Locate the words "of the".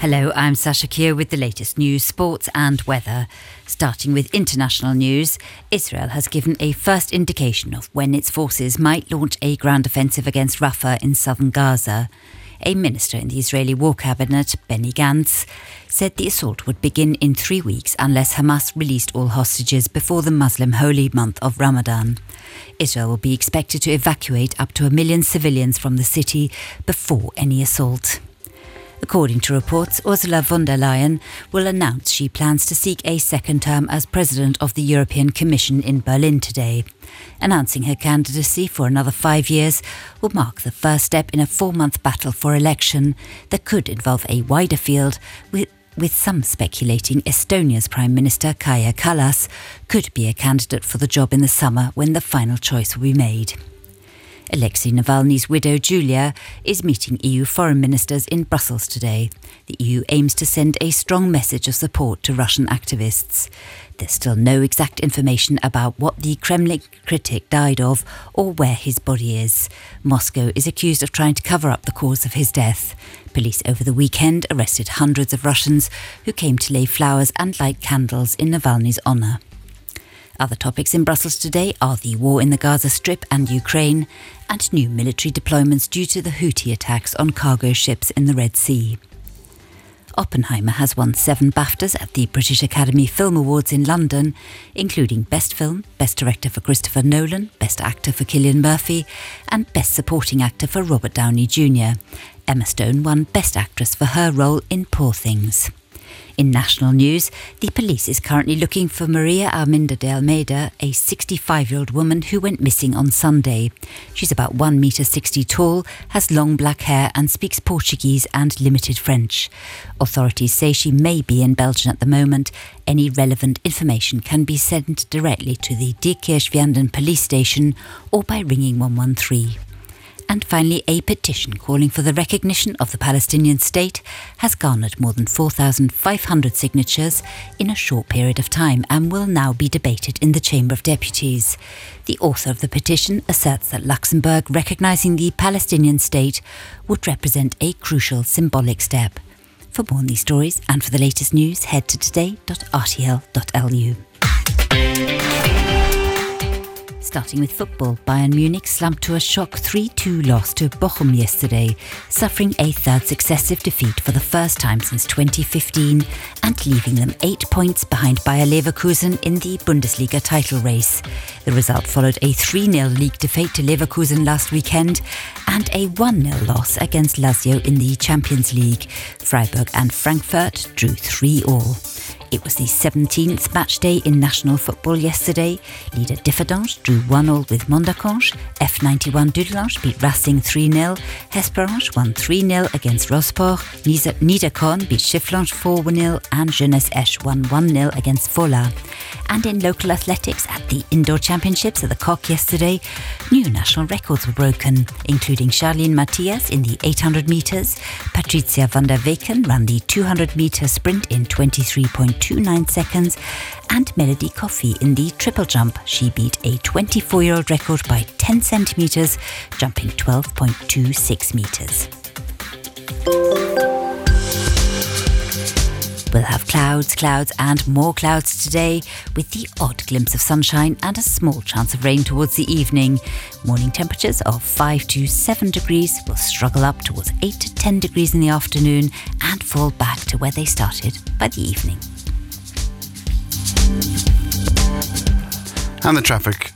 34.60-34.82, 132.78-132.98, 142.48-142.68